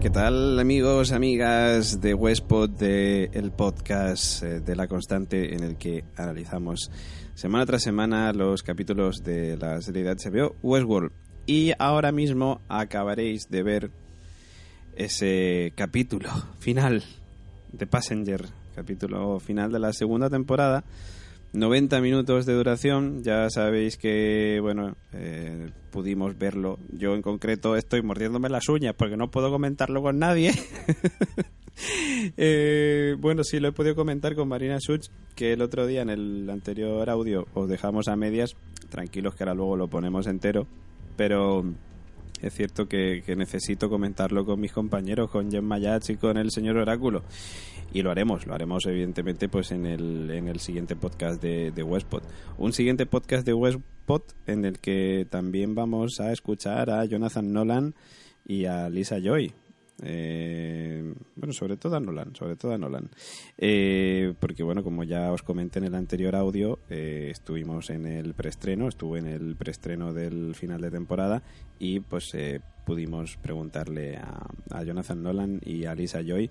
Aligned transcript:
¿qué 0.00 0.10
tal 0.10 0.58
amigos, 0.58 1.12
amigas 1.12 2.02
de 2.02 2.12
Westpod, 2.12 2.68
de 2.68 3.30
el 3.32 3.50
podcast 3.50 4.42
eh, 4.42 4.60
de 4.60 4.76
La 4.76 4.88
Constante 4.88 5.54
en 5.54 5.64
el 5.64 5.78
que 5.78 6.04
analizamos 6.16 6.90
semana 7.34 7.64
tras 7.64 7.82
semana 7.82 8.30
los 8.34 8.62
capítulos 8.62 9.24
de 9.24 9.56
la 9.56 9.80
serie 9.80 10.02
de 10.04 10.14
HBO 10.14 10.54
Westworld. 10.62 11.12
Y 11.46 11.72
ahora 11.78 12.12
mismo 12.12 12.60
acabaréis 12.68 13.48
de 13.48 13.62
ver 13.62 13.90
ese 14.96 15.72
capítulo 15.76 16.28
final 16.58 17.02
de 17.72 17.86
Passenger, 17.86 18.44
capítulo 18.74 19.40
final 19.40 19.72
de 19.72 19.78
la 19.78 19.94
segunda 19.94 20.28
temporada. 20.28 20.84
90 21.56 22.00
minutos 22.02 22.44
de 22.44 22.52
duración, 22.52 23.22
ya 23.22 23.48
sabéis 23.48 23.96
que, 23.96 24.58
bueno, 24.60 24.94
eh, 25.12 25.70
pudimos 25.90 26.36
verlo. 26.36 26.78
Yo 26.92 27.14
en 27.14 27.22
concreto 27.22 27.76
estoy 27.76 28.02
mordiéndome 28.02 28.50
las 28.50 28.68
uñas 28.68 28.94
porque 28.94 29.16
no 29.16 29.30
puedo 29.30 29.50
comentarlo 29.50 30.02
con 30.02 30.18
nadie. 30.18 30.52
Eh, 32.38 33.16
bueno, 33.18 33.44
sí, 33.44 33.60
lo 33.60 33.68
he 33.68 33.72
podido 33.72 33.94
comentar 33.94 34.34
con 34.34 34.48
Marina 34.48 34.80
Such, 34.80 35.08
que 35.34 35.52
el 35.52 35.60
otro 35.60 35.86
día 35.86 36.00
en 36.00 36.08
el 36.08 36.48
anterior 36.48 37.10
audio 37.10 37.46
os 37.52 37.68
dejamos 37.68 38.08
a 38.08 38.16
medias. 38.16 38.56
Tranquilos 38.88 39.34
que 39.34 39.44
ahora 39.44 39.52
luego 39.52 39.76
lo 39.76 39.86
ponemos 39.86 40.26
entero. 40.26 40.66
Pero 41.18 41.66
es 42.42 42.54
cierto 42.54 42.86
que, 42.88 43.22
necesito 43.36 43.88
comentarlo 43.88 44.44
con 44.44 44.60
mis 44.60 44.72
compañeros, 44.72 45.30
con 45.30 45.50
Jen 45.50 45.64
Mayach 45.64 46.08
y 46.10 46.16
con 46.16 46.36
el 46.36 46.50
señor 46.50 46.76
Oráculo. 46.76 47.22
Y 47.92 48.02
lo 48.02 48.10
haremos, 48.10 48.46
lo 48.46 48.54
haremos 48.54 48.84
evidentemente 48.86 49.48
pues 49.48 49.70
en 49.70 49.86
el, 49.86 50.30
en 50.30 50.48
el 50.48 50.60
siguiente 50.60 50.96
podcast 50.96 51.40
de, 51.42 51.70
de 51.70 51.82
Westpot. 51.82 52.22
Un 52.58 52.72
siguiente 52.72 53.06
podcast 53.06 53.46
de 53.46 53.54
Westpot 53.54 54.34
en 54.46 54.64
el 54.64 54.78
que 54.78 55.26
también 55.30 55.74
vamos 55.74 56.20
a 56.20 56.32
escuchar 56.32 56.90
a 56.90 57.04
Jonathan 57.04 57.52
Nolan 57.52 57.94
y 58.44 58.66
a 58.66 58.88
Lisa 58.88 59.18
Joy. 59.18 59.52
Eh, 60.02 61.14
bueno, 61.36 61.52
sobre 61.52 61.76
todo 61.76 61.96
a 61.96 62.00
Nolan, 62.00 62.34
sobre 62.34 62.56
todo 62.56 62.72
a 62.72 62.78
Nolan. 62.78 63.10
Eh, 63.56 64.34
porque 64.38 64.62
bueno, 64.62 64.82
como 64.82 65.04
ya 65.04 65.32
os 65.32 65.42
comenté 65.42 65.78
en 65.78 65.86
el 65.86 65.94
anterior 65.94 66.36
audio, 66.36 66.78
eh, 66.90 67.28
estuvimos 67.30 67.90
en 67.90 68.06
el 68.06 68.34
preestreno, 68.34 68.88
estuve 68.88 69.20
en 69.20 69.26
el 69.26 69.56
preestreno 69.56 70.12
del 70.12 70.54
final 70.54 70.80
de 70.80 70.90
temporada 70.90 71.42
y 71.78 72.00
pues 72.00 72.32
pudimos 72.84 73.36
preguntarle 73.36 74.16
a, 74.16 74.46
a, 74.70 74.82
Jonathan 74.84 75.22
Nolan 75.22 75.60
y 75.64 75.86
a 75.86 75.94
Lisa 75.94 76.22
Joy 76.22 76.50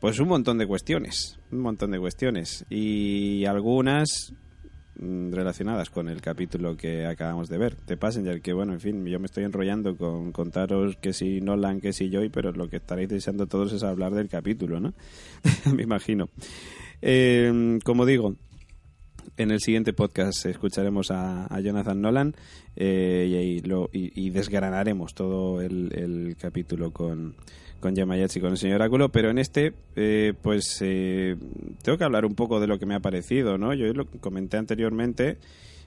pues 0.00 0.18
un 0.18 0.28
montón 0.28 0.56
de 0.58 0.66
cuestiones, 0.66 1.38
un 1.52 1.60
montón 1.60 1.90
de 1.90 2.00
cuestiones 2.00 2.64
y 2.70 3.44
algunas 3.44 4.32
relacionadas 5.00 5.88
con 5.90 6.08
el 6.08 6.20
capítulo 6.20 6.76
que 6.76 7.06
acabamos 7.06 7.48
de 7.48 7.58
ver, 7.58 7.76
de 7.86 7.96
Passenger, 7.96 8.42
que 8.42 8.52
bueno, 8.52 8.72
en 8.72 8.80
fin, 8.80 9.06
yo 9.06 9.18
me 9.18 9.26
estoy 9.26 9.44
enrollando 9.44 9.96
con 9.96 10.32
contaros 10.32 10.96
que 10.96 11.12
si 11.12 11.40
Nolan, 11.40 11.80
que 11.80 11.92
si 11.92 12.10
Joy, 12.10 12.28
pero 12.28 12.52
lo 12.52 12.68
que 12.68 12.76
estaréis 12.76 13.08
deseando 13.08 13.46
todos 13.46 13.72
es 13.72 13.82
hablar 13.82 14.12
del 14.14 14.28
capítulo, 14.28 14.78
¿no? 14.80 14.92
me 15.74 15.82
imagino. 15.82 16.28
Eh, 17.00 17.78
como 17.84 18.04
digo, 18.04 18.36
en 19.36 19.50
el 19.50 19.60
siguiente 19.60 19.92
podcast 19.94 20.44
escucharemos 20.44 21.10
a, 21.10 21.48
Jonathan 21.60 22.00
Nolan 22.00 22.34
eh, 22.76 23.60
y, 23.62 24.26
y, 24.26 24.30
desgranaremos 24.30 25.14
todo 25.14 25.62
el 25.62 26.36
capítulo 26.38 26.90
con, 26.90 27.36
con 27.80 27.94
Yamayatsi 27.94 28.38
y 28.38 28.42
con 28.42 28.52
el 28.52 28.58
señor 28.58 28.76
Oráculo, 28.76 29.10
pero 29.10 29.30
en 29.30 29.38
este, 29.38 29.72
eh, 29.96 30.34
pues 30.40 30.78
eh, 30.82 31.36
tengo 31.82 31.98
que 31.98 32.04
hablar 32.04 32.24
un 32.24 32.34
poco 32.34 32.60
de 32.60 32.66
lo 32.66 32.78
que 32.78 32.86
me 32.86 32.94
ha 32.94 33.00
parecido, 33.00 33.58
¿no? 33.58 33.74
Yo 33.74 33.92
lo 33.92 34.06
comenté 34.06 34.58
anteriormente, 34.58 35.38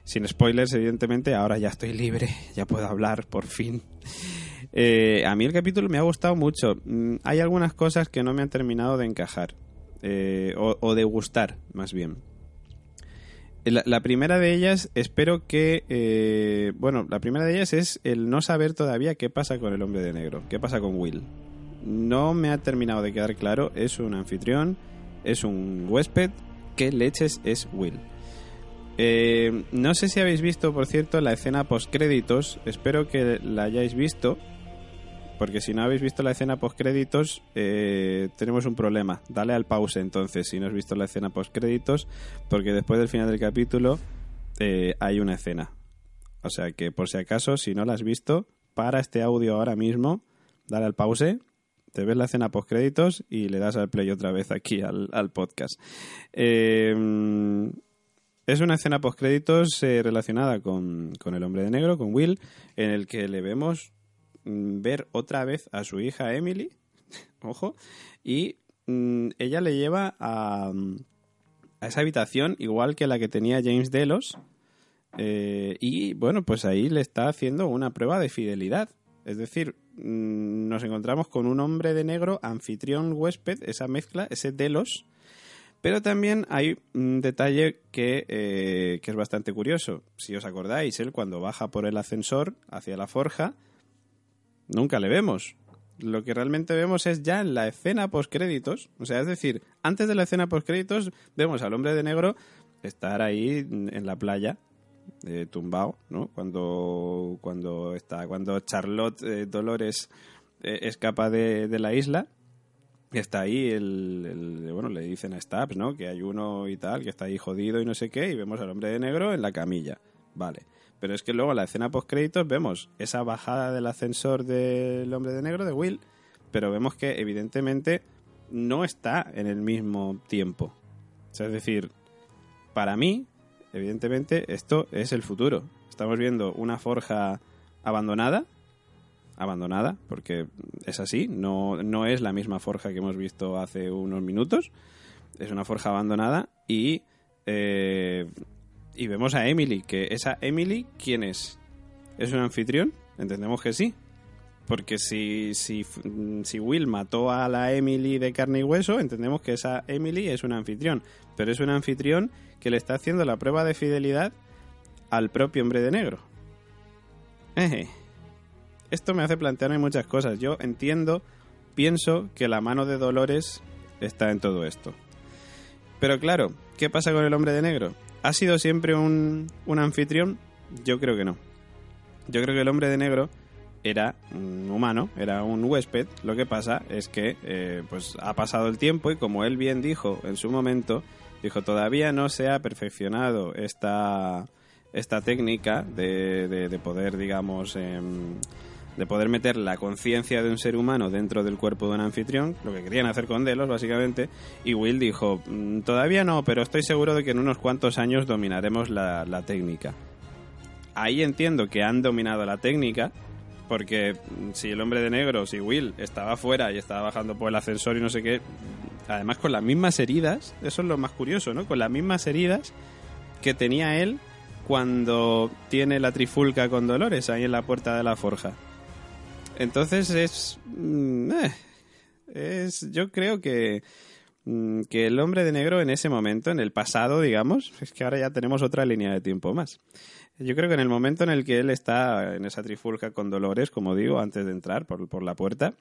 sin 0.04 0.26
spoilers, 0.28 0.74
evidentemente, 0.74 1.34
ahora 1.34 1.56
ya 1.56 1.68
estoy 1.68 1.92
libre, 1.92 2.28
ya 2.54 2.66
puedo 2.66 2.86
hablar, 2.86 3.26
por 3.26 3.46
fin. 3.46 3.82
Eh, 4.72 5.24
a 5.24 5.36
mí 5.36 5.44
el 5.44 5.52
capítulo 5.52 5.88
me 5.88 5.98
ha 5.98 6.02
gustado 6.02 6.34
mucho. 6.34 6.76
Mm, 6.84 7.16
hay 7.22 7.38
algunas 7.38 7.74
cosas 7.74 8.08
que 8.08 8.24
no 8.24 8.34
me 8.34 8.42
han 8.42 8.48
terminado 8.48 8.98
de 8.98 9.06
encajar, 9.06 9.54
o, 10.56 10.94
de 10.94 11.04
gustar, 11.04 11.56
más 11.72 11.94
bien. 11.94 12.16
La, 13.64 13.82
la, 13.86 14.00
primera 14.00 14.38
de 14.38 14.52
ellas, 14.52 14.90
espero 14.94 15.46
que. 15.46 16.74
bueno, 16.76 17.06
la 17.08 17.20
primera 17.20 17.46
de 17.46 17.54
ellas 17.54 17.72
es 17.72 18.00
el 18.04 18.28
no 18.28 18.42
saber 18.42 18.74
todavía 18.74 19.14
qué 19.14 19.30
pasa 19.30 19.58
con 19.58 19.72
el 19.72 19.80
hombre 19.80 20.02
de 20.02 20.12
negro, 20.12 20.42
qué 20.50 20.60
pasa 20.60 20.80
con 20.80 20.98
Will 20.98 21.22
no 21.84 22.34
me 22.34 22.50
ha 22.50 22.58
terminado 22.58 23.02
de 23.02 23.12
quedar 23.12 23.36
claro. 23.36 23.72
Es 23.74 23.98
un 23.98 24.14
anfitrión, 24.14 24.76
es 25.22 25.44
un 25.44 25.86
huésped. 25.88 26.30
¿Qué 26.76 26.90
leches 26.90 27.40
es 27.44 27.68
Will? 27.72 28.00
Eh, 28.96 29.64
no 29.72 29.94
sé 29.94 30.08
si 30.08 30.20
habéis 30.20 30.40
visto, 30.40 30.72
por 30.72 30.86
cierto, 30.86 31.20
la 31.20 31.32
escena 31.32 31.64
post-créditos. 31.64 32.60
Espero 32.64 33.08
que 33.08 33.38
la 33.42 33.64
hayáis 33.64 33.94
visto. 33.94 34.38
Porque 35.38 35.60
si 35.60 35.74
no 35.74 35.82
habéis 35.82 36.00
visto 36.00 36.22
la 36.22 36.30
escena 36.30 36.58
post-créditos, 36.58 37.42
eh, 37.54 38.28
tenemos 38.36 38.66
un 38.66 38.76
problema. 38.76 39.20
Dale 39.28 39.52
al 39.52 39.66
pause 39.66 39.96
entonces, 39.96 40.48
si 40.48 40.60
no 40.60 40.66
has 40.66 40.72
visto 40.72 40.94
la 40.94 41.06
escena 41.06 41.30
post-créditos. 41.30 42.06
Porque 42.48 42.72
después 42.72 42.98
del 42.98 43.08
final 43.08 43.28
del 43.28 43.40
capítulo 43.40 43.98
eh, 44.58 44.94
hay 45.00 45.20
una 45.20 45.34
escena. 45.34 45.72
O 46.42 46.50
sea 46.50 46.72
que, 46.72 46.92
por 46.92 47.08
si 47.08 47.18
acaso, 47.18 47.56
si 47.56 47.74
no 47.74 47.84
la 47.84 47.94
has 47.94 48.02
visto, 48.02 48.46
para 48.74 49.00
este 49.00 49.22
audio 49.22 49.56
ahora 49.56 49.76
mismo, 49.76 50.22
dale 50.68 50.86
al 50.86 50.94
pause 50.94 51.40
te 51.94 52.04
ves 52.04 52.16
la 52.16 52.24
escena 52.24 52.50
post 52.50 52.68
créditos 52.68 53.24
y 53.30 53.48
le 53.48 53.58
das 53.58 53.76
al 53.76 53.88
play 53.88 54.10
otra 54.10 54.32
vez 54.32 54.50
aquí 54.50 54.82
al, 54.82 55.30
podcast. 55.30 55.80
Eh, 56.32 56.92
es 58.46 58.60
una 58.60 58.74
escena 58.74 59.00
post 59.00 59.18
créditos 59.18 59.82
eh, 59.82 60.02
relacionada 60.02 60.60
con, 60.60 61.12
el 61.24 61.42
hombre 61.42 61.62
de 61.62 61.70
negro, 61.70 61.96
con 61.96 62.12
Will, 62.12 62.40
en 62.76 62.90
el 62.90 63.06
que 63.06 63.28
le 63.28 63.40
vemos 63.40 63.92
mm, 64.44 64.82
ver 64.82 65.08
otra 65.12 65.44
vez 65.44 65.70
a 65.72 65.84
su 65.84 66.00
hija 66.00 66.34
Emily, 66.34 66.70
ojo, 67.40 67.76
y 68.22 68.56
mm, 68.86 69.28
ella 69.38 69.60
le 69.60 69.76
lleva 69.76 70.16
a, 70.18 70.72
a, 71.80 71.86
esa 71.86 72.00
habitación 72.00 72.56
igual 72.58 72.96
que 72.96 73.06
la 73.06 73.20
que 73.20 73.28
tenía 73.28 73.62
James 73.62 73.90
Delos. 73.90 74.36
Eh, 75.16 75.76
y 75.78 76.14
bueno, 76.14 76.42
pues 76.42 76.64
ahí 76.64 76.90
le 76.90 77.00
está 77.00 77.28
haciendo 77.28 77.68
una 77.68 77.90
prueba 77.90 78.18
de 78.18 78.28
fidelidad. 78.28 78.90
Es 79.24 79.38
decir, 79.38 79.76
Mm, 79.96 80.68
nos 80.68 80.82
encontramos 80.82 81.28
con 81.28 81.46
un 81.46 81.60
hombre 81.60 81.94
de 81.94 82.04
negro, 82.04 82.40
anfitrión, 82.42 83.12
huésped, 83.12 83.62
esa 83.62 83.88
mezcla, 83.88 84.26
ese 84.30 84.52
delos. 84.52 85.06
Pero 85.80 86.00
también 86.02 86.46
hay 86.48 86.78
un 86.94 87.20
detalle 87.20 87.80
que, 87.90 88.24
eh, 88.28 89.00
que 89.02 89.10
es 89.10 89.16
bastante 89.16 89.52
curioso. 89.52 90.02
Si 90.16 90.34
os 90.34 90.44
acordáis, 90.44 90.98
él 90.98 91.12
cuando 91.12 91.40
baja 91.40 91.68
por 91.68 91.86
el 91.86 91.96
ascensor 91.96 92.54
hacia 92.70 92.96
la 92.96 93.06
forja, 93.06 93.54
nunca 94.68 94.98
le 94.98 95.08
vemos. 95.08 95.56
Lo 95.98 96.24
que 96.24 96.34
realmente 96.34 96.74
vemos 96.74 97.06
es 97.06 97.22
ya 97.22 97.40
en 97.40 97.54
la 97.54 97.68
escena 97.68 98.08
post-créditos. 98.08 98.88
O 98.98 99.04
sea, 99.04 99.20
es 99.20 99.26
decir, 99.26 99.62
antes 99.82 100.08
de 100.08 100.14
la 100.14 100.24
escena 100.24 100.48
post-créditos 100.48 101.12
vemos 101.36 101.62
al 101.62 101.74
hombre 101.74 101.94
de 101.94 102.02
negro 102.02 102.34
estar 102.82 103.22
ahí 103.22 103.58
en 103.58 104.06
la 104.06 104.16
playa 104.16 104.58
eh, 105.26 105.46
tumbado, 105.50 105.96
¿no? 106.10 106.28
Cuando, 106.28 107.38
cuando 107.40 107.94
está, 107.94 108.26
cuando 108.26 108.60
Charlotte 108.60 109.22
eh, 109.22 109.46
Dolores 109.46 110.10
eh, 110.62 110.80
escapa 110.82 111.30
de, 111.30 111.68
de, 111.68 111.78
la 111.78 111.94
isla, 111.94 112.26
está 113.12 113.40
ahí 113.40 113.70
el, 113.70 114.68
bueno, 114.72 114.88
le 114.88 115.00
dicen 115.02 115.34
a 115.34 115.40
Stabs, 115.40 115.76
¿no? 115.76 115.96
Que 115.96 116.08
hay 116.08 116.22
uno 116.22 116.68
y 116.68 116.76
tal, 116.76 117.02
que 117.02 117.10
está 117.10 117.26
ahí 117.26 117.38
jodido 117.38 117.80
y 117.80 117.84
no 117.84 117.94
sé 117.94 118.10
qué, 118.10 118.30
y 118.30 118.34
vemos 118.34 118.60
al 118.60 118.70
hombre 118.70 118.90
de 118.90 118.98
negro 118.98 119.32
en 119.32 119.42
la 119.42 119.52
camilla, 119.52 119.98
vale. 120.34 120.66
Pero 121.00 121.14
es 121.14 121.22
que 121.22 121.32
luego 121.32 121.52
en 121.52 121.56
la 121.56 121.64
escena 121.64 121.90
post 121.90 122.08
créditos 122.08 122.46
vemos 122.46 122.90
esa 122.98 123.22
bajada 123.22 123.72
del 123.72 123.86
ascensor 123.86 124.44
del 124.44 125.12
hombre 125.12 125.32
de 125.32 125.42
negro 125.42 125.64
de 125.64 125.72
Will, 125.72 126.00
pero 126.50 126.70
vemos 126.70 126.94
que 126.94 127.20
evidentemente 127.20 128.02
no 128.50 128.84
está 128.84 129.30
en 129.34 129.46
el 129.46 129.60
mismo 129.60 130.20
tiempo. 130.28 130.72
es 131.32 131.38
decir, 131.38 131.90
para 132.72 132.96
mí, 132.96 133.26
evidentemente 133.74 134.50
esto 134.52 134.86
es 134.92 135.12
el 135.12 135.22
futuro. 135.22 135.64
Estamos 135.90 136.18
viendo 136.18 136.52
una 136.52 136.78
forja 136.78 137.40
abandonada, 137.82 138.46
abandonada, 139.36 139.96
porque 140.08 140.46
es 140.86 141.00
así, 141.00 141.28
no, 141.28 141.82
no 141.82 142.06
es 142.06 142.20
la 142.20 142.32
misma 142.32 142.60
forja 142.60 142.92
que 142.92 142.98
hemos 142.98 143.16
visto 143.16 143.58
hace 143.58 143.90
unos 143.90 144.22
minutos, 144.22 144.70
es 145.38 145.50
una 145.50 145.64
forja 145.64 145.90
abandonada 145.90 146.48
y, 146.68 147.02
eh, 147.46 148.30
y 148.94 149.06
vemos 149.08 149.34
a 149.34 149.48
Emily, 149.48 149.82
que 149.82 150.08
esa 150.10 150.38
Emily, 150.40 150.86
¿quién 150.96 151.24
es? 151.24 151.58
¿Es 152.16 152.32
un 152.32 152.38
anfitrión? 152.38 152.92
Entendemos 153.18 153.60
que 153.60 153.72
sí, 153.72 153.92
porque 154.66 154.98
si, 154.98 155.52
si, 155.54 155.84
si, 156.44 156.60
Will 156.60 156.86
mató 156.86 157.30
a 157.30 157.48
la 157.48 157.72
Emily 157.72 158.18
de 158.18 158.32
carne 158.32 158.60
y 158.60 158.62
hueso, 158.62 158.98
entendemos 158.98 159.42
que 159.42 159.52
esa 159.52 159.84
Emily 159.88 160.28
es 160.28 160.42
un 160.42 160.52
anfitrión. 160.52 161.02
Pero 161.36 161.52
es 161.52 161.60
un 161.60 161.68
anfitrión 161.68 162.30
que 162.60 162.70
le 162.70 162.78
está 162.78 162.94
haciendo 162.94 163.24
la 163.24 163.36
prueba 163.36 163.64
de 163.64 163.74
fidelidad 163.74 164.32
al 165.10 165.28
propio 165.30 165.62
hombre 165.62 165.82
de 165.82 165.90
negro. 165.90 166.18
Esto 168.90 169.12
me 169.14 169.22
hace 169.22 169.36
plantearme 169.36 169.78
muchas 169.78 170.06
cosas. 170.06 170.38
Yo 170.38 170.56
entiendo, 170.60 171.22
pienso 171.74 172.30
que 172.34 172.48
la 172.48 172.62
mano 172.62 172.86
de 172.86 172.96
Dolores 172.96 173.62
está 174.00 174.30
en 174.30 174.40
todo 174.40 174.64
esto. 174.64 174.94
Pero 176.00 176.18
claro, 176.18 176.52
¿qué 176.78 176.88
pasa 176.88 177.12
con 177.12 177.24
el 177.24 177.34
hombre 177.34 177.52
de 177.52 177.62
negro? 177.62 177.94
¿Ha 178.22 178.32
sido 178.32 178.58
siempre 178.58 178.94
un, 178.94 179.48
un 179.66 179.78
anfitrión? 179.78 180.38
Yo 180.84 180.98
creo 180.98 181.16
que 181.16 181.24
no. 181.24 181.36
Yo 182.28 182.42
creo 182.42 182.54
que 182.54 182.62
el 182.62 182.68
hombre 182.68 182.88
de 182.88 182.96
negro 182.96 183.28
era 183.84 184.14
humano, 184.32 185.10
era 185.16 185.44
un 185.44 185.62
huésped. 185.62 186.06
Lo 186.24 186.34
que 186.34 186.46
pasa 186.46 186.82
es 186.88 187.08
que 187.08 187.36
eh, 187.44 187.82
pues 187.88 188.16
ha 188.20 188.32
pasado 188.32 188.68
el 188.68 188.78
tiempo 188.78 189.10
y 189.10 189.16
como 189.16 189.44
él 189.44 189.56
bien 189.58 189.82
dijo 189.82 190.18
en 190.24 190.36
su 190.36 190.50
momento, 190.50 191.02
dijo 191.42 191.62
todavía 191.62 192.10
no 192.10 192.30
se 192.30 192.48
ha 192.48 192.58
perfeccionado 192.60 193.54
esta, 193.54 194.46
esta 194.94 195.20
técnica 195.20 195.82
de, 195.82 196.48
de, 196.48 196.78
poder, 196.78 197.18
digamos, 197.18 197.76
em, 197.76 198.36
de 198.96 199.06
poder 199.06 199.28
meter 199.28 199.56
la 199.56 199.76
conciencia 199.76 200.42
de 200.42 200.50
un 200.50 200.56
ser 200.56 200.76
humano 200.76 201.10
dentro 201.10 201.44
del 201.44 201.58
cuerpo 201.58 201.88
de 201.88 201.96
un 201.96 202.00
anfitrión, 202.00 202.56
lo 202.64 202.72
que 202.72 202.82
querían 202.82 203.06
hacer 203.06 203.26
con 203.26 203.44
Delos, 203.44 203.68
básicamente, 203.68 204.30
y 204.64 204.72
Will 204.72 204.98
dijo, 204.98 205.42
mm, 205.46 205.80
todavía 205.80 206.24
no, 206.24 206.42
pero 206.42 206.62
estoy 206.62 206.82
seguro 206.82 207.14
de 207.14 207.22
que 207.22 207.32
en 207.32 207.38
unos 207.38 207.58
cuantos 207.58 207.98
años 207.98 208.26
dominaremos 208.26 208.88
la, 208.88 209.26
la 209.26 209.42
técnica. 209.42 209.94
Ahí 210.94 211.22
entiendo 211.22 211.66
que 211.66 211.82
han 211.82 212.02
dominado 212.02 212.46
la 212.46 212.56
técnica, 212.58 213.10
porque 213.68 214.16
si 214.52 214.70
el 214.70 214.80
hombre 214.80 215.00
de 215.00 215.10
negro, 215.10 215.46
si 215.46 215.60
Will 215.60 215.94
estaba 215.98 216.36
fuera 216.36 216.72
y 216.72 216.78
estaba 216.78 217.02
bajando 217.02 217.36
por 217.36 217.48
el 217.48 217.54
ascensor 217.54 217.96
y 217.96 218.00
no 218.00 218.10
sé 218.10 218.22
qué, 218.22 218.40
además 219.08 219.38
con 219.38 219.52
las 219.52 219.62
mismas 219.62 219.98
heridas, 219.98 220.54
eso 220.62 220.82
es 220.82 220.88
lo 220.88 220.98
más 220.98 221.12
curioso, 221.12 221.54
¿no? 221.54 221.66
Con 221.66 221.78
las 221.78 221.90
mismas 221.90 222.26
heridas 222.26 222.72
que 223.42 223.54
tenía 223.54 224.00
él 224.00 224.18
cuando 224.66 225.50
tiene 225.68 226.00
la 226.00 226.12
trifulca 226.12 226.68
con 226.68 226.86
Dolores 226.86 227.30
ahí 227.30 227.44
en 227.44 227.52
la 227.52 227.62
puerta 227.62 227.96
de 227.96 228.02
la 228.02 228.16
forja. 228.16 228.54
Entonces 229.58 230.10
es. 230.10 230.58
Mm, 230.66 231.32
eh, 231.32 231.52
es 232.34 232.90
yo 232.90 233.10
creo 233.10 233.40
que. 233.40 233.82
Mm, 234.46 234.82
que 234.82 235.06
el 235.06 235.18
hombre 235.20 235.44
de 235.44 235.52
negro 235.52 235.80
en 235.80 235.88
ese 235.90 236.08
momento, 236.08 236.50
en 236.50 236.60
el 236.60 236.70
pasado, 236.70 237.20
digamos, 237.20 237.72
es 237.80 237.92
que 237.92 238.04
ahora 238.04 238.18
ya 238.18 238.30
tenemos 238.30 238.62
otra 238.62 238.84
línea 238.84 239.12
de 239.12 239.20
tiempo 239.20 239.54
más. 239.54 239.80
Yo 240.38 240.56
creo 240.56 240.68
que 240.68 240.74
en 240.74 240.80
el 240.80 240.88
momento 240.88 241.22
en 241.22 241.30
el 241.30 241.44
que 241.44 241.60
él 241.60 241.70
está 241.70 242.34
en 242.34 242.44
esa 242.44 242.62
trifulca 242.62 243.12
con 243.12 243.30
Dolores, 243.30 243.70
como 243.70 243.94
digo, 243.94 244.18
antes 244.18 244.44
de 244.44 244.50
entrar 244.50 244.84
por, 244.84 245.08
por 245.08 245.22
la 245.22 245.36
puerta, 245.36 245.74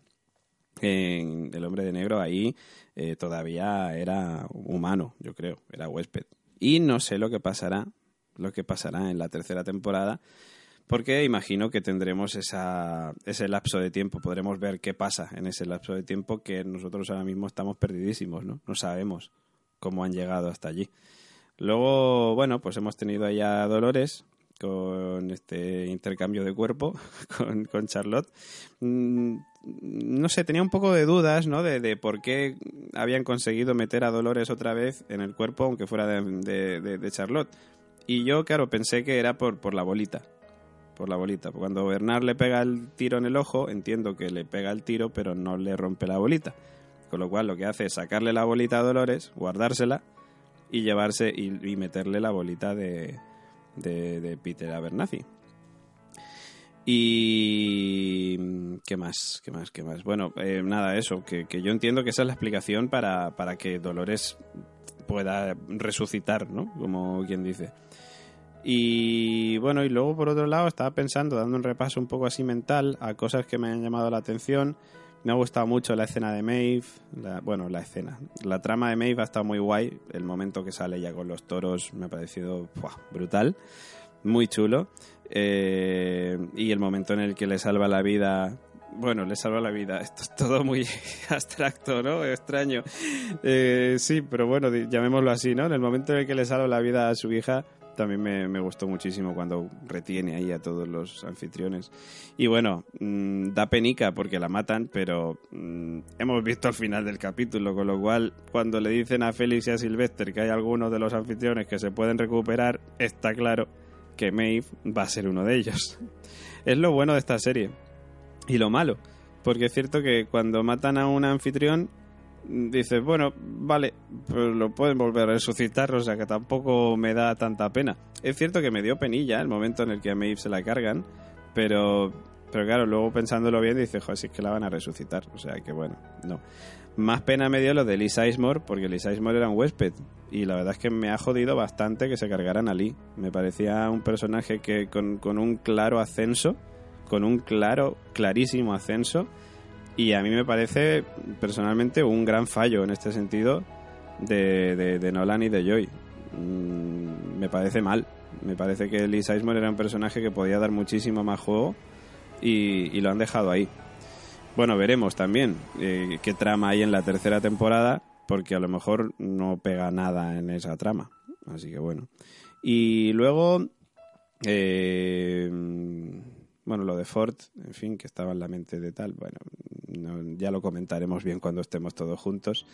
el 0.82 1.64
hombre 1.66 1.84
de 1.84 1.92
negro 1.92 2.20
ahí 2.20 2.56
eh, 2.96 3.16
todavía 3.16 3.98
era 3.98 4.46
humano, 4.50 5.16
yo 5.20 5.34
creo, 5.34 5.58
era 5.72 5.90
huésped. 5.90 6.26
Y 6.60 6.80
no 6.80 7.00
sé 7.00 7.18
lo 7.18 7.30
que 7.30 7.40
pasará, 7.40 7.88
lo 8.36 8.52
que 8.52 8.64
pasará 8.64 9.10
en 9.10 9.18
la 9.18 9.30
tercera 9.30 9.64
temporada, 9.64 10.20
porque 10.88 11.24
imagino 11.24 11.70
que 11.70 11.82
tendremos 11.82 12.36
esa, 12.36 13.14
ese 13.26 13.48
lapso 13.48 13.80
de 13.80 13.90
tiempo, 13.90 14.20
podremos 14.20 14.60
ver 14.60 14.80
qué 14.80 14.94
pasa 14.94 15.30
en 15.36 15.48
ese 15.48 15.66
lapso 15.66 15.94
de 15.94 16.04
tiempo 16.04 16.44
que 16.44 16.64
nosotros 16.64 17.10
ahora 17.10 17.24
mismo 17.24 17.48
estamos 17.48 17.78
perdidísimos, 17.78 18.44
¿no? 18.44 18.60
No 18.68 18.76
sabemos 18.76 19.32
cómo 19.80 20.04
han 20.04 20.12
llegado 20.12 20.50
hasta 20.50 20.68
allí. 20.68 20.90
Luego, 21.58 22.36
bueno, 22.36 22.62
pues 22.62 22.78
hemos 22.78 22.98
tenido 22.98 23.26
allá 23.26 23.66
Dolores 23.68 24.26
con 24.64 25.32
este 25.32 25.88
intercambio 25.88 26.44
de 26.44 26.54
cuerpo 26.54 26.98
con, 27.72 27.88
Charlotte. 27.88 28.28
Mm, 28.80 29.38
no 29.82 30.30
sé, 30.30 30.44
tenía 30.44 30.62
un 30.62 30.70
poco 30.70 30.94
de 30.94 31.06
dudas, 31.06 31.48
¿no? 31.48 31.64
De, 31.64 31.98
por 31.98 32.22
qué 32.22 32.56
habían 32.94 33.24
conseguido 33.24 33.74
meter 33.74 34.04
a 34.04 34.12
Dolores 34.12 34.50
otra 34.50 34.74
vez 34.74 35.04
en 35.10 35.22
el 35.22 35.36
cuerpo, 35.36 35.66
aunque 35.66 35.88
fuera 35.88 36.08
de, 36.08 37.10
Charlotte. 37.12 37.50
Y 38.08 38.24
yo, 38.24 38.46
claro, 38.46 38.70
pensé 38.70 39.04
que 39.04 39.20
era 39.20 39.38
por, 39.38 39.60
por 39.60 39.74
la 39.74 39.84
bolita 39.84 40.22
por 40.96 41.10
la 41.10 41.16
bolita. 41.16 41.52
Cuando 41.52 41.88
Bernard 41.88 42.24
le 42.24 42.36
pega 42.36 42.62
el 42.62 42.92
tiro 42.92 43.18
en 43.18 43.26
el 43.26 43.36
ojo, 43.36 43.68
entiendo 43.68 44.16
que 44.16 44.30
le 44.30 44.46
pega 44.46 44.70
el 44.70 44.84
tiro, 44.84 45.10
pero 45.10 45.34
no 45.34 45.58
le 45.58 45.76
rompe 45.76 46.06
la 46.06 46.20
bolita. 46.20 46.54
Con 47.10 47.20
lo 47.20 47.30
cual 47.30 47.48
lo 47.48 47.58
que 47.58 47.66
hace 47.66 47.86
es 47.86 47.96
sacarle 47.96 48.32
la 48.32 48.44
bolita 48.44 48.78
a 48.78 48.84
Dolores, 48.84 49.32
guardársela 49.36 50.04
y 50.70 50.84
llevarse 50.84 51.34
y, 51.36 51.76
meterle 51.76 52.20
la 52.20 52.30
bolita 52.30 52.76
de, 52.76 53.20
de, 53.76 54.38
Peter 54.42 54.72
Abernathy. 54.72 55.26
Y... 56.86 58.38
¿Qué 58.86 58.98
más? 58.98 59.42
¿Qué 59.44 59.52
más? 59.52 59.72
¿Qué 59.72 59.84
más? 59.84 60.04
Bueno, 60.04 60.34
eh, 60.36 60.62
nada, 60.64 60.98
eso, 60.98 61.24
que, 61.24 61.46
que, 61.46 61.62
yo 61.62 61.72
entiendo 61.72 62.04
que 62.04 62.10
esa 62.10 62.24
es 62.24 62.28
la 62.28 62.34
explicación 62.34 62.90
para, 62.90 63.36
para 63.38 63.56
que 63.56 63.80
Dolores 63.80 64.38
pueda 65.08 65.56
resucitar, 65.68 66.50
¿no? 66.50 66.74
Como 66.74 67.26
quien 67.26 67.44
dice. 67.44 67.72
Y 68.64 69.58
bueno, 69.58 69.84
y 69.84 69.90
luego 69.90 70.16
por 70.16 70.30
otro 70.30 70.48
lado 70.48 70.68
estaba 70.68 70.92
pensando, 70.92 71.36
dando 71.36 71.58
un 71.58 71.64
repaso 71.64 72.00
un 72.00 72.08
poco 72.08 72.26
así 72.26 72.44
mental 72.44 72.98
a 73.02 73.14
cosas 73.14 73.46
que 73.46 73.58
me 73.58 73.70
han 73.70 73.82
llamado 73.82 74.10
la 74.10 74.18
atención. 74.18 74.78
Me 75.24 75.32
ha 75.32 75.36
gustado 75.36 75.66
mucho 75.66 75.96
la 75.96 76.04
escena 76.04 76.34
de 76.34 76.44
Maeve, 76.44 76.84
bueno, 77.44 77.70
la 77.70 77.80
escena. 77.80 78.20
La 78.44 78.62
trama 78.62 78.90
de 78.90 78.98
Maeve 78.98 79.22
ha 79.22 79.26
estado 79.26 79.46
muy 79.46 79.60
guay. 79.60 79.98
El 80.12 80.24
momento 80.24 80.66
que 80.66 80.72
sale 80.72 81.00
ya 81.00 81.14
con 81.14 81.28
los 81.28 81.44
toros 81.44 81.94
me 81.94 82.08
ha 82.08 82.10
parecido 82.10 82.68
brutal, 83.12 83.56
muy 84.24 84.48
chulo. 84.48 84.90
Eh, 85.30 86.38
y 86.56 86.72
el 86.72 86.80
momento 86.80 87.14
en 87.14 87.22
el 87.22 87.36
que 87.36 87.48
le 87.48 87.58
salva 87.58 87.88
la 87.88 88.02
vida 88.02 88.60
bueno, 88.98 89.26
le 89.26 89.36
salva 89.36 89.60
la 89.60 89.72
vida. 89.72 89.98
Esto 90.02 90.24
es 90.24 90.36
todo 90.36 90.64
muy 90.64 90.86
abstracto, 91.30 92.04
¿no? 92.04 92.24
Extraño. 92.26 92.84
Eh, 93.42 93.96
sí, 93.98 94.22
pero 94.22 94.48
bueno, 94.48 94.70
llamémoslo 94.70 95.32
así, 95.32 95.56
¿no? 95.56 95.66
En 95.66 95.74
el 95.74 95.80
momento 95.80 96.14
en 96.14 96.20
el 96.20 96.28
que 96.28 96.36
le 96.36 96.46
salva 96.46 96.68
la 96.68 96.80
vida 96.80 97.10
a 97.10 97.16
su 97.16 97.32
hija, 97.32 97.66
también 97.96 98.22
me, 98.22 98.60
gustó 98.60 98.88
muchísimo 98.88 99.34
cuando 99.34 99.70
retiene 99.88 100.36
ahí 100.36 100.52
a 100.52 100.60
todos 100.60 100.88
los 100.88 101.24
anfitriones. 101.24 101.92
Y 102.38 102.48
bueno, 102.48 102.86
mm, 103.00 103.54
da 103.54 103.68
penica 103.68 104.12
porque 104.14 104.40
la 104.40 104.50
matan, 104.50 104.90
pero 104.92 105.38
mm, 105.52 106.00
hemos 106.20 106.44
visto 106.44 106.68
al 106.68 106.74
final 106.74 107.06
del 107.06 107.18
capítulo, 107.18 107.74
con 107.76 107.88
lo 107.88 108.00
cual 108.00 108.34
cuando 108.52 108.80
le 108.80 108.90
dicen 108.90 109.24
a 109.24 109.34
Félix 109.34 109.68
y 109.68 109.72
a 109.72 109.78
Sylvester 109.78 110.34
que 110.34 110.42
hay 110.42 110.50
algunos 110.50 110.92
de 110.92 111.00
los 111.00 111.14
anfitriones 111.14 111.68
que 111.68 111.80
se 111.80 111.92
pueden 111.92 112.18
recuperar, 112.18 112.80
está 113.00 113.34
claro 113.34 113.68
que 114.18 114.32
Maeve 114.32 114.66
va 114.86 115.04
a 115.04 115.10
ser 115.10 115.28
uno 115.28 115.44
de 115.44 115.56
ellos. 115.56 116.00
es 116.66 116.78
lo 116.78 116.92
bueno 116.92 117.14
de 117.14 117.20
esta 117.20 117.38
serie. 117.40 117.70
Y 118.48 118.58
lo 118.58 118.70
malo, 118.70 118.98
porque 119.44 119.66
es 119.66 119.74
cierto 119.74 120.02
que 120.02 120.26
cuando 120.30 120.64
matan 120.64 120.98
a 120.98 121.08
un 121.08 121.24
anfitrión 121.24 121.90
dices, 122.48 123.04
bueno, 123.04 123.34
vale, 123.38 123.94
pues 124.28 124.56
lo 124.56 124.74
pueden 124.74 124.98
volver 124.98 125.24
a 125.24 125.34
resucitar, 125.34 125.94
o 125.94 126.00
sea 126.00 126.18
que 126.18 126.26
tampoco 126.26 126.98
me 126.98 127.14
da 127.14 127.36
tanta 127.36 127.72
pena. 127.72 127.98
Es 128.22 128.38
cierto 128.38 128.62
que 128.62 128.72
me 128.72 128.82
dio 128.82 128.98
penilla 128.98 129.42
el 129.42 129.48
momento 129.48 129.84
en 129.84 129.92
el 129.92 130.02
que 130.02 130.12
a 130.12 130.16
Maeve 130.16 130.38
se 130.38 130.50
la 130.50 130.64
cargan, 130.64 131.06
pero, 131.54 132.12
pero 132.52 132.66
claro, 132.66 132.86
luego 132.86 133.12
pensándolo 133.12 133.62
bien 133.62 133.78
dices, 133.78 134.04
joder, 134.04 134.18
si 134.18 134.28
es 134.28 134.34
que 134.34 134.42
la 134.42 134.52
van 134.52 134.64
a 134.64 134.70
resucitar, 134.70 135.24
o 135.34 135.38
sea 135.38 135.56
que 135.64 135.72
bueno, 135.72 135.96
no. 136.24 136.40
Más 136.96 137.22
pena 137.22 137.50
me 137.50 137.60
dio 137.60 137.74
lo 137.74 137.86
de 137.86 137.98
Lee 137.98 138.10
Sizemore, 138.10 138.60
porque 138.60 138.88
Lee 138.88 139.00
Sizemore 139.00 139.38
era 139.38 139.50
un 139.50 139.58
huésped, 139.58 139.94
y 140.30 140.46
la 140.46 140.56
verdad 140.56 140.74
es 140.74 140.80
que 140.80 140.90
me 140.90 141.10
ha 141.10 141.18
jodido 141.18 141.56
bastante 141.56 142.08
que 142.08 142.18
se 142.18 142.28
cargaran 142.28 142.68
a 142.68 142.74
Lee. 142.74 142.96
Me 143.18 143.32
parecía 143.32 143.90
un 143.90 144.02
personaje 144.02 144.60
que 144.60 144.88
con, 144.88 145.18
con 145.18 145.38
un 145.38 145.58
claro 145.58 146.00
ascenso, 146.00 146.56
con 147.08 147.24
un 147.24 147.38
claro, 147.40 147.98
clarísimo 148.14 148.74
ascenso, 148.74 149.28
y 149.96 150.14
a 150.14 150.22
mí 150.22 150.30
me 150.30 150.46
parece 150.46 151.04
personalmente 151.40 152.04
un 152.04 152.26
gran 152.26 152.48
fallo 152.48 152.84
en 152.84 152.90
este 152.90 153.12
sentido 153.12 153.64
de, 154.20 154.76
de, 155.00 155.12
Nolan 155.12 155.44
y 155.44 155.50
de 155.50 155.64
Joy. 155.64 155.90
Mm, 156.38 157.40
me 157.40 157.50
parece 157.50 157.82
mal. 157.82 158.06
Me 158.42 158.56
parece 158.56 158.90
que 158.90 159.08
Lee 159.08 159.24
Sizemore 159.24 159.60
era 159.60 159.70
un 159.70 159.76
personaje 159.76 160.22
que 160.22 160.32
podía 160.32 160.60
dar 160.60 160.72
muchísimo 160.72 161.24
más 161.24 161.40
juego 161.40 161.76
y, 162.42 163.00
lo 163.02 163.10
han 163.10 163.18
dejado 163.18 163.52
ahí. 163.52 163.68
Bueno, 164.56 164.78
veremos 164.78 165.16
también 165.16 165.56
eh, 165.80 166.20
qué 166.22 166.34
trama 166.34 166.70
hay 166.70 166.84
en 166.84 166.92
la 166.92 167.02
tercera 167.02 167.42
temporada, 167.42 168.04
porque 168.28 168.56
a 168.56 168.60
lo 168.60 168.68
mejor 168.68 169.14
no 169.18 169.58
pega 169.58 169.92
nada 169.92 170.38
en 170.38 170.50
esa 170.50 170.76
trama. 170.78 171.10
Así 171.48 171.70
que 171.72 171.80
bueno. 171.80 172.08
Y 172.62 173.14
luego, 173.14 173.68
eh, 174.46 175.50
bueno, 176.66 176.84
lo 176.84 176.96
de 176.96 177.06
Ford, 177.06 177.36
en 177.66 177.74
fin, 177.74 177.98
que 177.98 178.08
estaba 178.08 178.32
en 178.32 178.40
la 178.40 178.48
mente 178.48 178.80
de 178.80 178.92
tal, 178.92 179.14
bueno, 179.14 179.38
ya 180.38 180.52
lo 180.52 180.62
comentaremos 180.62 181.24
bien 181.24 181.40
cuando 181.40 181.62
estemos 181.62 181.94
todos 181.96 182.20
juntos. 182.20 182.66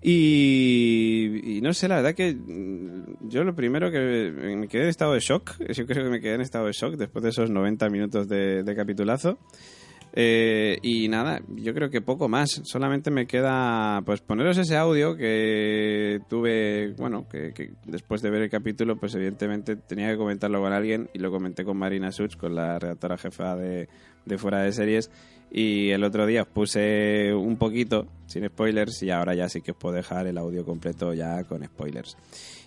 Y, 0.00 1.58
no 1.62 1.72
sé, 1.72 1.88
la 1.88 1.96
verdad 1.96 2.14
que 2.14 2.32
mm, 2.32 3.28
yo 3.28 3.42
lo 3.42 3.54
primero 3.54 3.90
que 3.90 3.98
me 4.56 4.68
quedé 4.68 4.84
en 4.84 4.88
estado 4.88 5.12
de 5.12 5.20
shock, 5.20 5.58
yo 5.58 5.86
creo 5.86 6.04
que 6.04 6.10
me 6.10 6.20
quedé 6.20 6.34
en 6.34 6.40
estado 6.40 6.66
de 6.66 6.72
shock 6.72 6.94
después 6.96 7.24
de 7.24 7.30
esos 7.30 7.50
90 7.50 7.88
minutos 7.90 8.28
de, 8.28 8.72
capitulazo. 8.76 9.38
Eh, 10.14 10.78
y 10.82 11.08
nada, 11.08 11.42
yo 11.48 11.74
creo 11.74 11.90
que 11.90 12.00
poco 12.00 12.28
más. 12.28 12.62
Solamente 12.64 13.10
me 13.10 13.26
queda 13.26 14.00
pues 14.06 14.20
poneros 14.20 14.56
ese 14.56 14.76
audio 14.76 15.16
que 15.16 16.20
tuve, 16.28 16.94
bueno, 16.96 17.26
que, 17.28 17.72
después 17.84 18.22
de 18.22 18.30
ver 18.30 18.42
el 18.42 18.50
capítulo, 18.50 18.96
pues 18.96 19.14
evidentemente 19.16 19.76
tenía 19.76 20.10
que 20.10 20.16
comentarlo 20.16 20.60
con 20.60 20.72
alguien 20.72 21.10
y 21.12 21.18
lo 21.18 21.30
comenté 21.30 21.64
con 21.64 21.76
Marina 21.76 22.12
Such, 22.12 22.36
con 22.36 22.54
la 22.54 22.78
redactora 22.78 23.18
jefa 23.18 23.56
de, 23.56 23.88
de 24.24 24.38
Fuera 24.38 24.62
de 24.62 24.72
Series 24.72 25.10
y 25.50 25.90
el 25.90 26.04
otro 26.04 26.26
día 26.26 26.42
os 26.42 26.48
puse 26.48 27.32
un 27.34 27.56
poquito 27.56 28.06
sin 28.26 28.46
spoilers 28.46 29.02
y 29.02 29.10
ahora 29.10 29.34
ya 29.34 29.48
sí 29.48 29.60
que 29.60 29.72
os 29.72 29.76
puedo 29.76 29.94
dejar 29.94 30.26
el 30.26 30.38
audio 30.38 30.64
completo 30.64 31.14
ya 31.14 31.44
con 31.44 31.64
spoilers. 31.64 32.16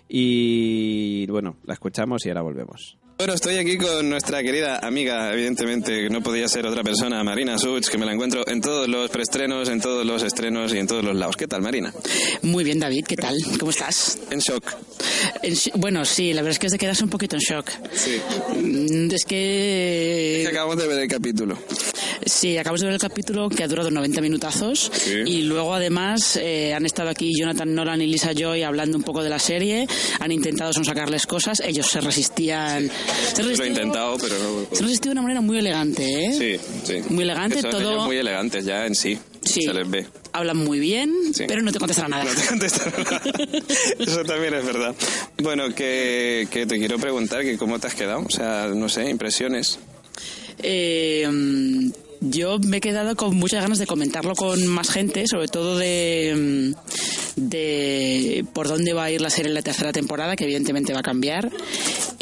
Y 0.08 1.26
bueno, 1.26 1.56
la 1.64 1.74
escuchamos 1.74 2.26
y 2.26 2.28
ahora 2.28 2.42
volvemos. 2.42 2.98
Bueno, 3.22 3.34
estoy 3.34 3.56
aquí 3.56 3.78
con 3.78 4.08
nuestra 4.10 4.42
querida 4.42 4.78
amiga, 4.78 5.32
evidentemente, 5.32 6.10
no 6.10 6.22
podía 6.22 6.48
ser 6.48 6.66
otra 6.66 6.82
persona, 6.82 7.22
Marina 7.22 7.56
Such, 7.56 7.88
que 7.88 7.96
me 7.96 8.04
la 8.04 8.12
encuentro 8.12 8.42
en 8.48 8.60
todos 8.60 8.88
los 8.88 9.10
preestrenos, 9.10 9.68
en 9.68 9.80
todos 9.80 10.04
los 10.04 10.24
estrenos 10.24 10.74
y 10.74 10.78
en 10.78 10.88
todos 10.88 11.04
los 11.04 11.14
lados. 11.14 11.36
¿Qué 11.36 11.46
tal, 11.46 11.62
Marina? 11.62 11.94
Muy 12.42 12.64
bien, 12.64 12.80
David, 12.80 13.04
¿qué 13.06 13.14
tal? 13.14 13.36
¿Cómo 13.60 13.70
estás? 13.70 14.18
En 14.30 14.40
shock. 14.40 14.74
bueno, 15.76 16.04
sí, 16.04 16.32
la 16.32 16.42
verdad 16.42 16.52
es 16.52 16.58
que 16.58 16.66
es 16.66 16.72
de 16.72 16.78
quedarse 16.78 17.04
un 17.04 17.10
poquito 17.10 17.36
en 17.36 17.42
shock. 17.42 17.70
Sí. 17.92 18.20
Mm, 18.56 19.12
es 19.12 19.24
que... 19.24 20.38
Es 20.38 20.48
que 20.48 20.54
acabamos 20.56 20.78
de 20.78 20.88
ver 20.88 20.98
el 20.98 21.08
capítulo. 21.08 21.56
Sí, 22.24 22.56
acabamos 22.56 22.80
de 22.80 22.86
ver 22.86 22.94
el 22.94 23.00
capítulo 23.00 23.48
que 23.48 23.64
ha 23.64 23.68
durado 23.68 23.90
90 23.90 24.20
minutazos 24.20 24.90
y 25.26 25.42
luego 25.42 25.74
además 25.74 26.36
eh, 26.36 26.72
han 26.74 26.86
estado 26.86 27.10
aquí 27.10 27.32
Jonathan 27.36 27.74
Nolan 27.74 28.00
y 28.00 28.06
Lisa 28.06 28.32
Joy 28.32 28.62
hablando 28.62 28.96
un 28.96 29.02
poco 29.02 29.22
de 29.22 29.30
la 29.30 29.38
serie, 29.38 29.86
han 30.20 30.30
intentado 30.30 30.72
sonsacarles 30.72 31.26
cosas, 31.26 31.60
ellos 31.60 31.86
se 31.86 32.00
resistían. 32.00 32.90
Se 33.34 33.42
Lo 33.42 33.64
he 33.64 33.68
intentado, 33.68 34.16
pero 34.18 34.36
no. 34.38 34.76
Se 34.76 34.82
resistiu 34.82 35.10
de 35.10 35.12
una 35.12 35.22
manera 35.22 35.40
muy 35.40 35.58
elegante, 35.58 36.26
¿eh? 36.26 36.32
Sí, 36.32 36.60
sí. 36.84 37.02
Muy 37.08 37.24
elegante, 37.24 37.62
todo. 37.62 38.04
Muy 38.04 38.16
elegantes 38.16 38.64
ya 38.64 38.86
en 38.86 38.94
sí. 38.94 39.18
Sí. 39.42 39.62
Se 39.62 39.74
les 39.74 39.90
ve. 39.90 40.06
Hablan 40.32 40.58
muy 40.58 40.78
bien, 40.78 41.12
pero 41.48 41.62
no 41.62 41.72
te 41.72 41.78
contestan 41.78 42.10
nada. 42.10 42.24
No 42.24 42.34
te 42.40 42.46
contestan 42.46 42.92
nada. 42.96 43.22
Eso 43.98 44.24
también 44.24 44.54
es 44.54 44.64
verdad. 44.64 44.94
Bueno, 45.42 45.74
que, 45.74 46.46
que 46.50 46.66
te 46.66 46.78
quiero 46.78 46.98
preguntar 46.98 47.42
que 47.42 47.58
cómo 47.58 47.78
te 47.78 47.88
has 47.88 47.94
quedado. 47.94 48.20
O 48.20 48.30
sea, 48.30 48.68
no 48.68 48.88
sé, 48.88 49.10
impresiones. 49.10 49.78
Eh, 50.62 51.28
yo 52.22 52.58
me 52.58 52.78
he 52.78 52.80
quedado 52.80 53.16
con 53.16 53.36
muchas 53.36 53.62
ganas 53.62 53.78
de 53.78 53.86
comentarlo 53.86 54.34
con 54.34 54.66
más 54.68 54.90
gente, 54.90 55.26
sobre 55.26 55.48
todo 55.48 55.76
de, 55.76 56.74
de 57.36 58.44
por 58.52 58.68
dónde 58.68 58.92
va 58.92 59.04
a 59.04 59.10
ir 59.10 59.20
la 59.20 59.30
serie 59.30 59.48
en 59.48 59.54
la 59.54 59.62
tercera 59.62 59.92
temporada, 59.92 60.36
que 60.36 60.44
evidentemente 60.44 60.92
va 60.92 61.00
a 61.00 61.02
cambiar. 61.04 61.50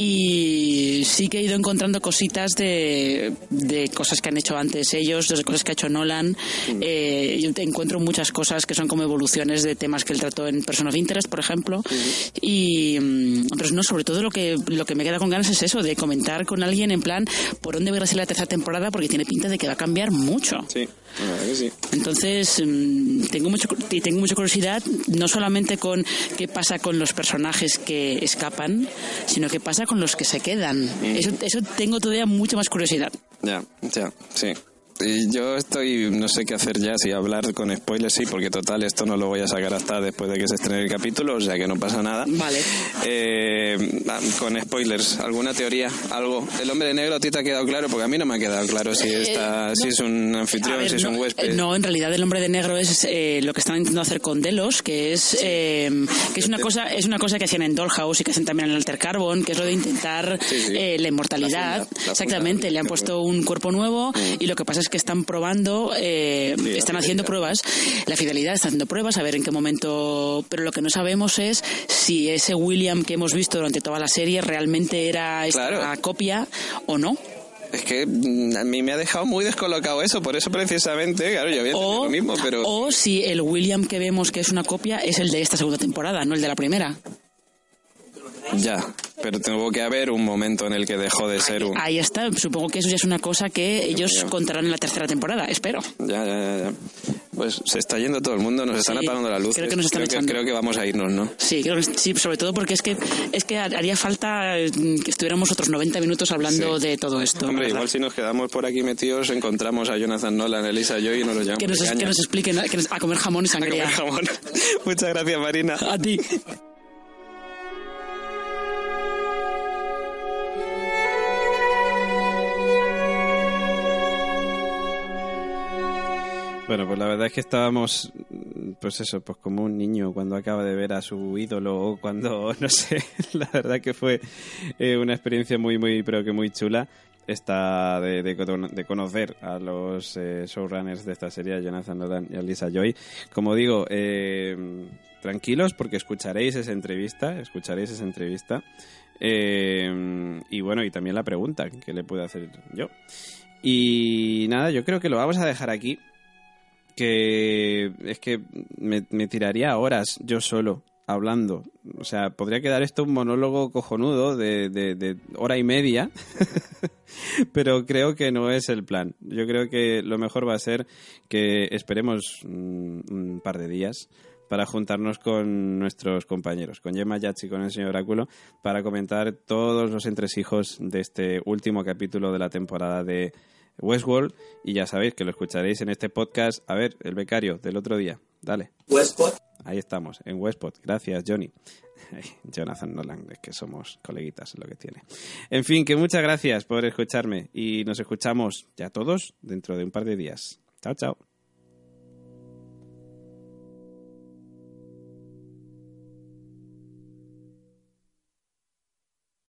Y 0.02 1.04
sí 1.04 1.28
que 1.28 1.40
he 1.40 1.42
ido 1.42 1.54
encontrando 1.54 2.00
cositas 2.00 2.52
de, 2.56 3.34
de 3.50 3.90
cosas 3.90 4.22
que 4.22 4.30
han 4.30 4.38
hecho 4.38 4.56
antes 4.56 4.94
ellos, 4.94 5.28
de 5.28 5.44
cosas 5.44 5.62
que 5.62 5.72
ha 5.72 5.74
hecho 5.74 5.90
Nolan. 5.90 6.34
Eh, 6.80 7.38
yo 7.38 7.50
encuentro 7.56 8.00
muchas 8.00 8.32
cosas 8.32 8.64
que 8.64 8.74
son 8.74 8.88
como 8.88 9.02
evoluciones 9.02 9.62
de 9.62 9.76
temas 9.76 10.06
que 10.06 10.14
él 10.14 10.20
trató 10.20 10.48
en 10.48 10.62
Person 10.62 10.86
of 10.86 10.96
Interest, 10.96 11.28
por 11.28 11.38
ejemplo. 11.38 11.82
Y, 12.40 12.98
mm, 12.98 13.48
pero 13.58 13.72
no, 13.72 13.82
sobre 13.82 14.02
todo 14.02 14.22
lo 14.22 14.30
que, 14.30 14.56
lo 14.68 14.86
que 14.86 14.94
me 14.94 15.04
queda 15.04 15.18
con 15.18 15.28
ganas 15.28 15.50
es 15.50 15.62
eso, 15.62 15.82
de 15.82 15.94
comentar 15.96 16.46
con 16.46 16.62
alguien 16.62 16.92
en 16.92 17.02
plan 17.02 17.26
por 17.60 17.74
dónde 17.74 17.90
va 17.90 17.98
a 17.98 18.04
ir 18.04 18.16
la 18.16 18.24
tercera 18.24 18.46
temporada, 18.46 18.90
porque 18.90 19.06
tiene 19.06 19.26
pinta 19.26 19.50
de 19.50 19.58
que 19.58 19.66
va 19.66 19.74
a 19.74 19.76
cambiar 19.76 20.12
mucho. 20.12 20.56
Sí, 20.68 20.88
que 21.46 21.54
sí. 21.54 21.70
Entonces, 21.92 22.62
mm, 22.64 23.26
tengo, 23.26 23.50
mucho, 23.50 23.68
tengo 24.02 24.20
mucha 24.20 24.34
curiosidad, 24.34 24.82
no 25.08 25.28
solamente 25.28 25.76
con 25.76 26.06
qué 26.38 26.48
pasa 26.48 26.78
con 26.78 26.98
los 26.98 27.12
personajes 27.12 27.78
que 27.78 28.24
escapan, 28.24 28.88
sino 29.26 29.50
qué 29.50 29.60
pasa 29.60 29.84
con 29.90 29.98
los 29.98 30.14
que 30.14 30.24
se 30.24 30.38
quedan. 30.38 30.84
Mm. 30.84 31.16
Eso, 31.16 31.30
eso 31.42 31.58
tengo 31.76 31.98
todavía 31.98 32.24
mucha 32.24 32.56
más 32.56 32.68
curiosidad. 32.68 33.12
Ya, 33.42 33.64
ya, 33.82 34.12
sí. 34.32 34.52
Y 35.02 35.30
yo 35.30 35.56
estoy, 35.56 36.10
no 36.10 36.28
sé 36.28 36.44
qué 36.44 36.54
hacer 36.54 36.78
ya, 36.78 36.92
si 36.98 37.10
hablar 37.10 37.54
con 37.54 37.74
spoilers, 37.74 38.12
sí, 38.12 38.24
porque 38.26 38.50
total, 38.50 38.82
esto 38.82 39.06
no 39.06 39.16
lo 39.16 39.28
voy 39.28 39.40
a 39.40 39.48
sacar 39.48 39.72
hasta 39.72 40.00
después 40.00 40.30
de 40.30 40.38
que 40.38 40.46
se 40.46 40.56
estrene 40.56 40.82
el 40.82 40.90
capítulo, 40.90 41.36
o 41.36 41.40
sea 41.40 41.56
que 41.56 41.66
no 41.66 41.76
pasa 41.76 42.02
nada. 42.02 42.24
Vale. 42.28 42.60
Eh, 43.04 44.02
con 44.38 44.60
spoilers, 44.60 45.18
¿alguna 45.20 45.54
teoría? 45.54 45.90
¿Algo? 46.10 46.46
¿El 46.60 46.70
hombre 46.70 46.88
de 46.88 46.94
negro 46.94 47.14
a 47.14 47.20
ti 47.20 47.30
te 47.30 47.38
ha 47.38 47.42
quedado 47.42 47.64
claro? 47.64 47.88
Porque 47.88 48.04
a 48.04 48.08
mí 48.08 48.18
no 48.18 48.26
me 48.26 48.34
ha 48.34 48.38
quedado 48.38 48.66
claro 48.66 48.94
si, 48.94 49.08
eh, 49.08 49.22
está, 49.22 49.72
si 49.74 49.88
es 49.88 50.00
un 50.00 50.34
anfitrión, 50.34 50.86
si 50.88 50.96
es 50.96 51.04
un 51.04 51.16
huésped. 51.16 51.54
No, 51.54 51.74
en 51.74 51.82
realidad 51.82 52.12
el 52.12 52.22
hombre 52.22 52.40
de 52.40 52.50
negro 52.50 52.76
es 52.76 53.06
eh, 53.08 53.40
lo 53.42 53.54
que 53.54 53.60
están 53.60 53.76
intentando 53.76 54.02
hacer 54.02 54.20
con 54.20 54.42
Delos, 54.42 54.82
que 54.82 55.12
es 55.12 55.36
que 55.40 55.90
es 56.36 56.46
una 56.46 56.58
cosa 56.58 56.88
es 56.92 57.06
una 57.06 57.18
cosa 57.18 57.38
que 57.38 57.44
hacían 57.44 57.62
en 57.62 57.74
Dollhouse 57.74 58.20
y 58.20 58.24
que 58.24 58.32
hacen 58.32 58.44
también 58.44 58.70
en 58.70 58.76
Alter 58.76 58.98
Carbon, 58.98 59.44
que 59.44 59.52
es 59.52 59.58
lo 59.58 59.64
de 59.64 59.72
intentar 59.72 60.38
la 60.70 61.08
inmortalidad. 61.08 61.88
Exactamente, 62.10 62.70
le 62.70 62.78
han 62.78 62.86
puesto 62.86 63.22
un 63.22 63.44
cuerpo 63.44 63.72
nuevo 63.72 64.12
mm. 64.12 64.36
y 64.40 64.46
lo 64.46 64.56
que 64.56 64.64
pasa 64.64 64.80
es 64.80 64.89
que 64.90 64.96
están 64.96 65.24
probando, 65.24 65.92
eh, 65.96 66.56
están 66.76 66.96
haciendo 66.96 67.24
pruebas, 67.24 67.62
la 68.06 68.16
fidelidad 68.16 68.54
está 68.54 68.68
haciendo 68.68 68.86
pruebas, 68.86 69.16
a 69.16 69.22
ver 69.22 69.36
en 69.36 69.42
qué 69.42 69.50
momento, 69.50 70.44
pero 70.48 70.62
lo 70.62 70.72
que 70.72 70.82
no 70.82 70.90
sabemos 70.90 71.38
es 71.38 71.64
si 71.88 72.28
ese 72.28 72.54
William 72.54 73.04
que 73.04 73.14
hemos 73.14 73.32
visto 73.32 73.58
durante 73.58 73.80
toda 73.80 73.98
la 73.98 74.08
serie 74.08 74.40
realmente 74.40 75.08
era 75.08 75.46
esta 75.46 75.96
copia 75.98 76.46
o 76.86 76.98
no. 76.98 77.16
Es 77.72 77.82
que 77.82 78.04
mm, 78.04 78.56
a 78.56 78.64
mí 78.64 78.82
me 78.82 78.92
ha 78.92 78.96
dejado 78.96 79.24
muy 79.24 79.44
descolocado 79.44 80.02
eso, 80.02 80.20
por 80.22 80.36
eso 80.36 80.50
precisamente, 80.50 81.30
claro, 81.32 81.50
yo 81.50 81.60
había 81.60 81.76
o, 81.76 82.04
lo 82.04 82.10
mismo, 82.10 82.34
pero... 82.42 82.62
O 82.66 82.90
si 82.90 83.24
el 83.24 83.40
William 83.40 83.84
que 83.84 83.98
vemos 83.98 84.32
que 84.32 84.40
es 84.40 84.48
una 84.50 84.64
copia 84.64 84.98
es 84.98 85.18
el 85.18 85.30
de 85.30 85.40
esta 85.40 85.56
segunda 85.56 85.78
temporada, 85.78 86.24
no 86.24 86.34
el 86.34 86.40
de 86.40 86.48
la 86.48 86.56
primera. 86.56 86.96
Ya, 88.56 88.84
pero 89.22 89.40
tuvo 89.40 89.70
que 89.70 89.82
haber 89.82 90.10
un 90.10 90.24
momento 90.24 90.66
en 90.66 90.72
el 90.72 90.86
que 90.86 90.96
dejó 90.96 91.28
de 91.28 91.40
ser 91.40 91.64
un... 91.64 91.78
Ahí 91.78 91.98
está, 91.98 92.30
supongo 92.32 92.68
que 92.68 92.80
eso 92.80 92.88
ya 92.88 92.96
es 92.96 93.04
una 93.04 93.18
cosa 93.18 93.50
que 93.50 93.84
ellos 93.84 94.24
contarán 94.28 94.64
en 94.64 94.70
la 94.70 94.78
tercera 94.78 95.06
temporada, 95.06 95.44
espero. 95.46 95.80
Ya, 95.98 96.24
ya, 96.24 96.58
ya. 96.58 96.72
Pues 97.34 97.62
se 97.64 97.78
está 97.78 97.98
yendo 97.98 98.20
todo 98.20 98.34
el 98.34 98.40
mundo, 98.40 98.66
nos 98.66 98.78
están 98.78 98.98
apagando 98.98 99.30
la 99.30 99.38
luz. 99.38 99.54
Creo 99.54 99.68
que 99.68 99.76
nos 99.76 99.86
están 99.86 100.06
creo, 100.06 100.20
creo 100.22 100.44
que 100.44 100.52
vamos 100.52 100.76
a 100.76 100.84
irnos, 100.84 101.10
¿no? 101.12 101.32
Sí, 101.38 101.62
creo 101.62 101.76
que, 101.76 101.82
sí, 101.82 102.14
sobre 102.14 102.36
todo 102.36 102.52
porque 102.52 102.74
es 102.74 102.82
que 102.82 102.96
es 103.32 103.44
que 103.44 103.56
haría 103.56 103.96
falta 103.96 104.56
mm, 104.56 105.00
que 105.00 105.10
estuviéramos 105.10 105.50
otros 105.50 105.68
90 105.68 106.00
minutos 106.00 106.30
hablando 106.32 106.78
de 106.78 106.98
todo 106.98 107.22
esto. 107.22 107.46
Hombre, 107.46 107.68
igual 107.68 107.88
si 107.88 107.98
nos 107.98 108.12
quedamos 108.12 108.50
por 108.50 108.66
aquí 108.66 108.82
metidos 108.82 109.30
encontramos 109.30 109.88
a 109.88 109.96
Jonathan 109.96 110.36
Nolan, 110.36 110.66
Elisa 110.66 110.98
Joy 110.98 111.20
y 111.20 111.24
nos 111.24 111.36
lo 111.36 111.42
llamamos. 111.42 111.58
Que 111.58 111.68
nos, 111.68 111.78
que 111.78 112.04
nos 112.04 112.18
expliquen 112.18 112.58
a 112.58 112.98
comer 112.98 113.18
jamón 113.18 113.44
y 113.44 113.48
sangría. 113.48 113.88
A 113.88 113.96
comer 113.96 114.26
jamón. 114.26 114.28
Muchas 114.84 115.08
gracias, 115.10 115.40
Marina. 115.40 115.76
A 115.80 115.98
ti. 115.98 116.20
Bueno, 126.70 126.86
pues 126.86 127.00
la 127.00 127.08
verdad 127.08 127.26
es 127.26 127.32
que 127.32 127.40
estábamos, 127.40 128.12
pues 128.80 129.00
eso, 129.00 129.20
pues 129.22 129.38
como 129.38 129.64
un 129.64 129.76
niño 129.76 130.12
cuando 130.12 130.36
acaba 130.36 130.62
de 130.62 130.76
ver 130.76 130.92
a 130.92 131.02
su 131.02 131.36
ídolo 131.36 131.76
o 131.76 131.96
cuando, 131.96 132.54
no 132.60 132.68
sé, 132.68 133.02
la 133.32 133.50
verdad 133.52 133.80
que 133.80 133.92
fue 133.92 134.20
eh, 134.78 134.96
una 134.96 135.14
experiencia 135.14 135.58
muy, 135.58 135.78
muy, 135.78 136.04
pero 136.04 136.22
que 136.22 136.30
muy 136.30 136.50
chula 136.50 136.86
esta 137.26 138.00
de, 138.00 138.22
de, 138.22 138.84
conocer 138.84 139.36
a 139.40 139.58
los 139.58 140.16
eh, 140.16 140.44
showrunners 140.46 141.04
de 141.04 141.12
esta 141.12 141.28
serie, 141.28 141.54
a 141.54 141.60
Jonathan 141.60 141.98
Nolan 141.98 142.28
y 142.30 142.36
a 142.36 142.40
Lisa 142.40 142.68
Joy. 142.70 142.94
Como 143.32 143.56
digo, 143.56 143.84
eh, 143.90 144.56
tranquilos 145.22 145.74
porque 145.74 145.96
escucharéis 145.96 146.54
esa 146.54 146.70
entrevista, 146.70 147.40
escucharéis 147.40 147.90
esa 147.90 148.04
entrevista. 148.04 148.62
y 149.18 150.60
bueno, 150.60 150.84
y 150.84 150.92
también 150.92 151.16
la 151.16 151.24
pregunta 151.24 151.68
que 151.68 151.92
le 151.92 152.04
puedo 152.04 152.22
hacer 152.22 152.48
yo. 152.74 152.86
Y 153.60 154.46
nada, 154.48 154.70
yo 154.70 154.84
creo 154.84 155.00
que 155.00 155.08
lo 155.08 155.16
vamos 155.16 155.36
a 155.38 155.44
dejar 155.44 155.68
aquí 155.68 155.98
que 157.00 157.94
es 158.04 158.18
que 158.18 158.42
me, 158.76 159.00
tiraría 159.26 159.78
horas 159.78 160.18
yo 160.22 160.42
solo 160.42 160.82
hablando. 161.06 161.62
O 161.96 162.04
sea, 162.04 162.28
podría 162.28 162.60
quedar 162.60 162.82
esto 162.82 163.04
un 163.04 163.14
monólogo 163.14 163.72
cojonudo 163.72 164.36
de, 164.36 165.16
hora 165.36 165.56
y 165.56 165.64
media, 165.64 166.10
pero 167.54 167.86
creo 167.86 168.14
que 168.14 168.32
no 168.32 168.50
es 168.50 168.68
el 168.68 168.84
plan. 168.84 169.14
Yo 169.20 169.46
creo 169.46 169.70
que 169.70 170.02
lo 170.02 170.18
mejor 170.18 170.46
va 170.46 170.52
a 170.52 170.58
ser 170.58 170.86
que 171.30 171.68
esperemos 171.70 172.42
un, 172.44 173.40
par 173.42 173.56
de 173.56 173.68
días 173.68 174.10
para 174.50 174.66
juntarnos 174.66 175.18
con 175.18 175.78
nuestros 175.78 176.26
compañeros, 176.26 176.80
con 176.80 176.92
Gemma 176.92 177.16
Yachi 177.16 177.46
y 177.46 177.48
con 177.48 177.62
el 177.62 177.70
señor 177.70 177.90
Oráculo, 177.90 178.28
para 178.62 178.82
comentar 178.82 179.32
todos 179.32 179.90
los 179.90 180.04
entresijos 180.04 180.76
de 180.80 181.00
este 181.00 181.40
último 181.46 181.82
capítulo 181.82 182.30
de 182.30 182.40
la 182.40 182.50
temporada 182.50 183.02
de 183.04 183.32
Westworld 183.78 184.34
y 184.64 184.74
ya 184.74 184.86
sabéis 184.86 185.14
que 185.14 185.24
lo 185.24 185.30
escucharéis 185.30 185.80
en 185.80 185.88
este 185.88 186.08
podcast. 186.08 186.62
A 186.68 186.74
ver, 186.74 186.96
el 187.00 187.14
becario 187.14 187.58
del 187.58 187.76
otro 187.76 187.96
día. 187.96 188.20
Dale. 188.42 188.72
Westpod. 188.88 189.34
Ahí 189.64 189.78
estamos, 189.78 190.20
en 190.24 190.40
Westpod. 190.40 190.74
Gracias, 190.82 191.24
Johnny. 191.26 191.50
Jonathan 192.44 192.94
Nolan, 192.94 193.26
es 193.30 193.38
que 193.38 193.52
somos 193.52 193.98
coleguitas, 194.02 194.54
es 194.54 194.58
lo 194.58 194.66
que 194.66 194.76
tiene. 194.76 195.02
En 195.50 195.64
fin, 195.64 195.84
que 195.84 195.96
muchas 195.96 196.22
gracias 196.22 196.64
por 196.64 196.84
escucharme 196.84 197.50
y 197.52 197.84
nos 197.84 198.00
escuchamos 198.00 198.66
ya 198.76 198.90
todos 198.90 199.34
dentro 199.42 199.76
de 199.76 199.84
un 199.84 199.90
par 199.90 200.04
de 200.04 200.16
días. 200.16 200.60
Chao, 200.80 200.94
chao. 200.94 201.29